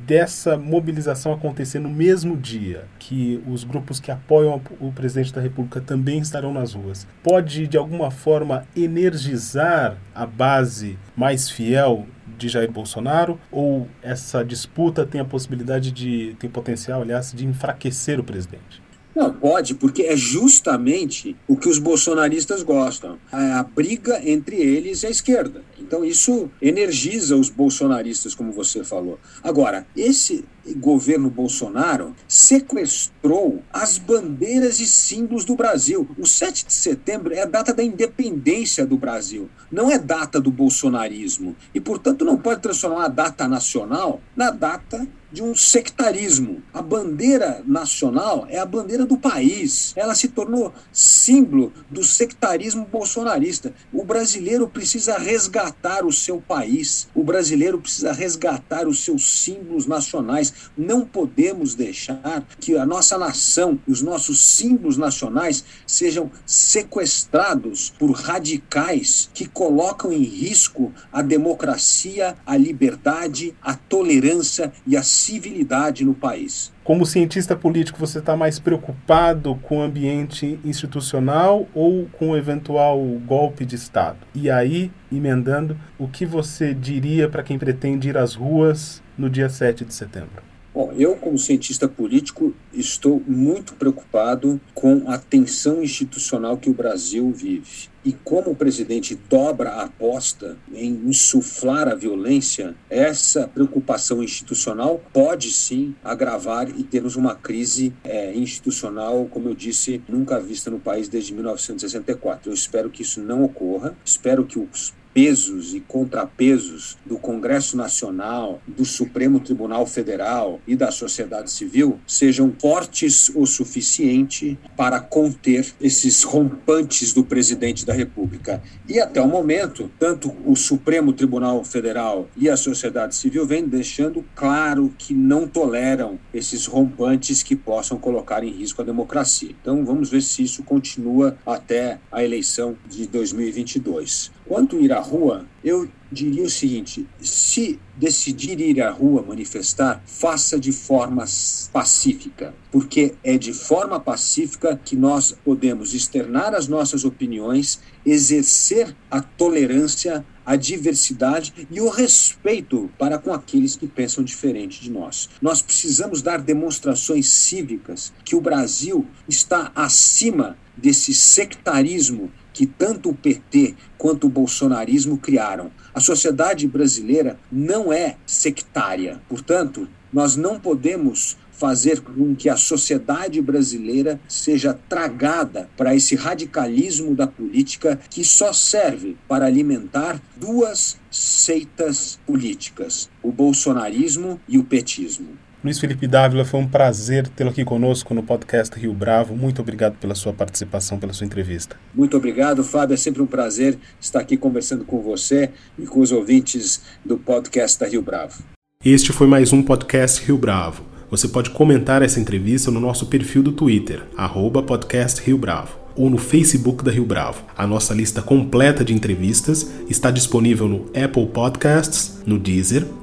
dessa 0.06 0.56
mobilização 0.56 1.32
acontecer 1.32 1.78
no 1.78 1.88
mesmo 1.88 2.37
dia 2.37 2.85
que 2.99 3.42
os 3.47 3.64
grupos 3.64 4.00
que 4.00 4.11
apoiam 4.11 4.61
o 4.80 4.92
presidente 4.92 5.32
da 5.32 5.40
República 5.40 5.80
também 5.80 6.18
estarão 6.18 6.52
nas 6.52 6.75
ruas, 6.75 7.06
pode 7.23 7.66
de 7.66 7.76
alguma 7.76 8.11
forma 8.11 8.66
energizar 8.76 9.97
a 10.14 10.26
base 10.26 10.99
mais 11.16 11.49
fiel 11.49 12.06
de 12.38 12.49
Jair 12.49 12.71
Bolsonaro 12.71 13.38
ou 13.50 13.88
essa 14.02 14.44
disputa 14.44 15.06
tem 15.06 15.21
a 15.21 15.25
possibilidade 15.25 15.92
de 15.92 16.37
tem 16.38 16.50
potencial, 16.50 17.02
aliás, 17.02 17.32
de 17.32 17.47
enfraquecer 17.47 18.18
o 18.18 18.25
presidente? 18.25 18.82
Não, 19.14 19.33
pode, 19.33 19.75
porque 19.75 20.02
é 20.02 20.16
justamente 20.16 21.37
o 21.47 21.57
que 21.57 21.69
os 21.69 21.78
bolsonaristas 21.78 22.62
gostam. 22.62 23.19
A 23.31 23.62
briga 23.62 24.21
entre 24.28 24.57
eles 24.57 25.02
e 25.02 25.07
a 25.07 25.11
esquerda. 25.11 25.62
Então 25.78 26.04
isso 26.04 26.50
energiza 26.61 27.37
os 27.37 27.50
bolsonaristas, 27.50 28.35
como 28.35 28.52
você 28.52 28.83
falou. 28.83 29.19
Agora, 29.42 29.87
esse 29.95 30.45
governo 30.76 31.28
Bolsonaro 31.28 32.14
sequestrou 32.28 33.62
as 33.73 33.99
bandeiras 33.99 34.81
e 34.81 34.87
símbolos 34.87 35.45
do 35.45 35.57
Brasil. 35.57 36.09
O 36.19 36.26
7 36.26 36.66
de 36.66 36.73
setembro 36.73 37.35
é 37.35 37.42
a 37.42 37.47
data 37.47 37.75
da 37.75 37.83
independência 37.83 38.87
do 38.87 38.97
Brasil, 38.97 39.49
não 39.71 39.90
é 39.90 39.99
data 39.99 40.40
do 40.40 40.50
bolsonarismo. 40.50 41.57
E, 41.75 41.81
portanto, 41.81 42.25
não 42.25 42.37
pode 42.37 42.61
transformar 42.61 43.07
a 43.07 43.09
data 43.09 43.49
nacional 43.49 44.21
na 44.37 44.50
data 44.50 45.07
de 45.33 45.42
um 45.42 45.54
sectarismo. 45.54 46.62
A 46.75 46.83
bandeira 46.83 47.62
nacional 47.66 48.47
é 48.50 48.59
a 48.59 48.66
bandeira 48.66 49.07
do 49.07 49.16
país. 49.16 49.94
Ela 49.96 50.14
se 50.14 50.29
tornou 50.29 50.72
símbolo 50.92 51.72
do 51.90 52.05
sectarismo 52.05 52.85
bolsonarista. 52.85 53.72
O 53.90 54.05
brasileiro 54.05 54.68
precisa 54.68 55.16
resgatar 55.16 56.05
o 56.05 56.12
seu 56.12 56.40
país. 56.40 57.09
O 57.14 57.25
brasileiro 57.25 57.79
precisa 57.79 58.12
resgatar 58.12 58.87
os 58.87 59.03
seus 59.03 59.40
símbolos 59.40 59.87
nacionais. 59.87 60.51
Não 60.76 61.04
podemos 61.04 61.74
deixar 61.74 62.46
que 62.60 62.76
a 62.76 62.86
nossa 62.86 63.18
nação 63.18 63.78
os 63.86 64.02
nossos 64.02 64.40
símbolos 64.40 64.96
nacionais 64.96 65.64
sejam 65.86 66.30
sequestrados 66.46 67.90
por 67.90 68.12
radicais 68.12 69.30
que 69.34 69.46
colocam 69.46 70.12
em 70.12 70.22
risco 70.22 70.92
a 71.12 71.22
democracia, 71.22 72.36
a 72.46 72.56
liberdade, 72.56 73.54
a 73.62 73.74
tolerância 73.74 74.72
e 74.86 74.96
a 74.96 75.02
civilidade 75.02 76.04
no 76.04 76.14
país. 76.14 76.72
Como 76.85 77.07
cientista 77.07 77.55
político, 77.55 78.01
você 78.01 78.18
está 78.18 78.37
mais 78.37 78.59
preocupado 78.59 79.55
com 79.62 79.79
o 79.79 79.83
ambiente 79.83 80.59
institucional 80.64 81.68
ou 81.73 82.09
com 82.18 82.31
o 82.31 82.37
eventual 82.37 82.99
golpe 83.25 83.64
de 83.64 83.77
Estado? 83.77 84.18
E 84.35 84.51
aí, 84.51 84.90
emendando, 85.11 85.79
o 85.97 86.09
que 86.09 86.27
você 86.27 86.75
diria 86.75 87.29
para 87.29 87.45
quem 87.45 87.57
pretende 87.57 88.09
ir 88.09 88.18
às 88.18 88.35
ruas 88.35 89.01
no 89.16 89.31
dia 89.31 89.49
7 89.49 89.85
de 89.85 89.95
setembro? 89.95 90.42
Bom, 90.75 90.90
eu, 90.97 91.14
como 91.14 91.38
cientista 91.38 91.87
político, 91.87 92.53
estou 92.73 93.23
muito 93.29 93.75
preocupado 93.75 94.61
com 94.75 95.05
a 95.07 95.18
tensão 95.18 95.85
institucional 95.85 96.57
que 96.57 96.68
o 96.68 96.75
Brasil 96.75 97.31
vive. 97.31 97.91
E 98.04 98.12
como 98.12 98.50
o 98.50 98.56
presidente 98.56 99.14
dobra 99.14 99.70
a 99.70 99.84
aposta 99.84 100.56
em 100.72 100.90
insuflar 101.06 101.86
a 101.86 101.94
violência, 101.94 102.74
essa 102.90 103.46
preocupação 103.46 104.22
institucional 104.22 105.00
pode 105.12 105.52
sim 105.52 105.94
agravar 106.02 106.68
e 106.68 106.82
termos 106.82 107.14
uma 107.14 107.36
crise 107.36 107.92
é, 108.02 108.34
institucional, 108.34 109.26
como 109.26 109.48
eu 109.48 109.54
disse, 109.54 110.02
nunca 110.08 110.40
vista 110.40 110.68
no 110.68 110.80
país 110.80 111.08
desde 111.08 111.32
1964. 111.32 112.50
Eu 112.50 112.54
espero 112.54 112.90
que 112.90 113.02
isso 113.02 113.20
não 113.20 113.44
ocorra, 113.44 113.96
espero 114.04 114.44
que 114.44 114.58
os 114.58 114.92
pesos 115.14 115.75
e 115.75 115.81
contrapesos 115.81 116.96
do 117.05 117.18
Congresso 117.18 117.77
Nacional, 117.77 118.61
do 118.66 118.85
Supremo 118.85 119.40
Tribunal 119.40 119.87
Federal 119.87 120.61
e 120.66 120.75
da 120.75 120.90
sociedade 120.90 121.51
civil 121.51 121.98
sejam 122.07 122.53
fortes 122.59 123.31
o 123.35 123.46
suficiente 123.46 124.59
para 124.77 125.01
conter 125.01 125.75
esses 125.81 126.22
rompantes 126.22 127.12
do 127.12 127.25
presidente 127.25 127.85
da 127.85 127.92
República. 127.92 128.62
E 128.88 128.98
até 128.98 129.20
o 129.20 129.29
momento, 129.29 129.90
tanto 129.98 130.35
o 130.44 130.57
Supremo 130.57 131.12
Tribunal 131.12 131.62
Federal 131.64 132.29
e 132.37 132.48
a 132.48 132.57
sociedade 132.57 133.14
civil 133.14 133.46
vêm 133.46 133.66
deixando 133.66 134.25
claro 134.35 134.94
que 134.96 135.14
não 135.14 135.46
toleram 135.46 136.18
esses 136.33 136.66
rompantes 136.66 137.42
que 137.42 137.57
possam 137.57 137.98
colocar 137.98 138.42
em 138.44 138.51
risco 138.51 138.83
a 138.83 138.85
democracia. 138.85 139.55
Então 139.61 139.85
vamos 139.85 140.11
ver 140.11 140.22
se 140.22 140.42
isso 140.42 140.62
continua 140.62 141.37
até 141.46 141.98
a 142.11 142.25
eleição 142.25 142.77
de 142.88 143.07
2022. 143.07 144.31
Quanto 144.52 144.78
ir 144.78 144.92
à 144.92 145.00
rua, 145.00 145.46
eu 145.64 145.88
diria 146.12 146.42
o 146.42 146.50
seguinte: 146.50 147.08
se 147.22 147.80
decidir 147.96 148.60
ir 148.60 148.82
à 148.82 148.90
rua 148.90 149.24
manifestar, 149.26 150.02
faça 150.04 150.60
de 150.60 150.72
forma 150.72 151.24
pacífica, 151.72 152.54
porque 152.70 153.14
é 153.24 153.38
de 153.38 153.54
forma 153.54 153.98
pacífica 153.98 154.78
que 154.84 154.94
nós 154.94 155.34
podemos 155.42 155.94
externar 155.94 156.54
as 156.54 156.68
nossas 156.68 157.02
opiniões, 157.02 157.80
exercer 158.04 158.94
a 159.10 159.22
tolerância, 159.22 160.22
a 160.44 160.54
diversidade 160.54 161.66
e 161.70 161.80
o 161.80 161.88
respeito 161.88 162.90
para 162.98 163.16
com 163.16 163.32
aqueles 163.32 163.74
que 163.74 163.86
pensam 163.86 164.22
diferente 164.22 164.82
de 164.82 164.90
nós. 164.90 165.30
Nós 165.40 165.62
precisamos 165.62 166.20
dar 166.20 166.42
demonstrações 166.42 167.26
cívicas 167.26 168.12
que 168.22 168.36
o 168.36 168.40
Brasil 168.42 169.06
está 169.26 169.72
acima 169.74 170.58
desse 170.76 171.14
sectarismo 171.14 172.30
que 172.52 172.66
tanto 172.66 173.10
o 173.10 173.14
PT 173.14 173.74
quanto 173.96 174.26
o 174.26 174.30
bolsonarismo 174.30 175.18
criaram. 175.18 175.70
A 175.94 176.00
sociedade 176.00 176.66
brasileira 176.66 177.38
não 177.50 177.92
é 177.92 178.16
sectária. 178.26 179.20
Portanto, 179.28 179.88
nós 180.12 180.36
não 180.36 180.60
podemos 180.60 181.36
fazer 181.62 182.00
com 182.00 182.34
que 182.34 182.48
a 182.48 182.56
sociedade 182.56 183.40
brasileira 183.40 184.20
seja 184.26 184.74
tragada 184.88 185.70
para 185.76 185.94
esse 185.94 186.16
radicalismo 186.16 187.14
da 187.14 187.26
política 187.28 188.00
que 188.10 188.24
só 188.24 188.52
serve 188.52 189.16
para 189.28 189.46
alimentar 189.46 190.20
duas 190.36 190.98
seitas 191.08 192.18
políticas: 192.26 193.08
o 193.22 193.30
bolsonarismo 193.30 194.40
e 194.48 194.58
o 194.58 194.64
petismo. 194.64 195.38
Luiz 195.64 195.79
Felipe 195.79 196.09
Dávila, 196.09 196.44
foi 196.44 196.59
um 196.59 196.66
prazer 196.66 197.29
tê-lo 197.29 197.51
aqui 197.51 197.64
conosco 197.64 198.12
no 198.12 198.22
podcast 198.25 198.77
Rio 198.77 198.92
Bravo. 198.92 199.37
Muito 199.37 199.62
obrigado 199.62 199.96
pela 199.96 200.12
sua 200.12 200.33
participação, 200.33 200.98
pela 200.98 201.12
sua 201.12 201.25
entrevista. 201.25 201.77
Muito 201.94 202.16
obrigado, 202.16 202.64
Fábio. 202.64 202.94
É 202.94 202.96
sempre 202.96 203.22
um 203.22 203.27
prazer 203.29 203.79
estar 204.01 204.18
aqui 204.18 204.37
conversando 204.37 204.85
com 204.85 205.01
você 205.01 205.51
e 205.79 205.87
com 205.87 206.01
os 206.01 206.11
ouvintes 206.11 206.83
do 207.05 207.16
podcast 207.16 207.79
da 207.79 207.87
Rio 207.87 208.03
Bravo. 208.03 208.42
Este 208.85 209.12
foi 209.12 209.29
mais 209.29 209.53
um 209.53 209.62
podcast 209.62 210.27
Rio 210.27 210.37
Bravo. 210.37 210.83
Você 211.09 211.29
pode 211.29 211.51
comentar 211.51 212.03
essa 212.03 212.18
entrevista 212.18 212.68
no 212.68 212.81
nosso 212.81 213.07
perfil 213.07 213.44
do 213.44 213.53
Twitter, 213.53 214.03
arroba 214.16 214.64
podcast 214.64 215.22
Rio 215.22 215.38
Bravo, 215.38 215.79
ou 215.94 216.11
no 216.11 216.18
Facebook 216.18 216.83
da 216.83 216.90
Rio 216.90 217.05
Bravo. 217.05 217.44
A 217.57 217.68
nossa 217.68 217.94
lista 217.94 218.20
completa 218.20 218.85
de 218.85 218.92
entrevistas 218.92 219.70
está 219.88 220.11
disponível 220.11 220.66
no 220.66 220.87
Apple 220.87 221.27
Podcasts, 221.27 222.20
no 222.27 222.37
Deezer, 222.37 222.85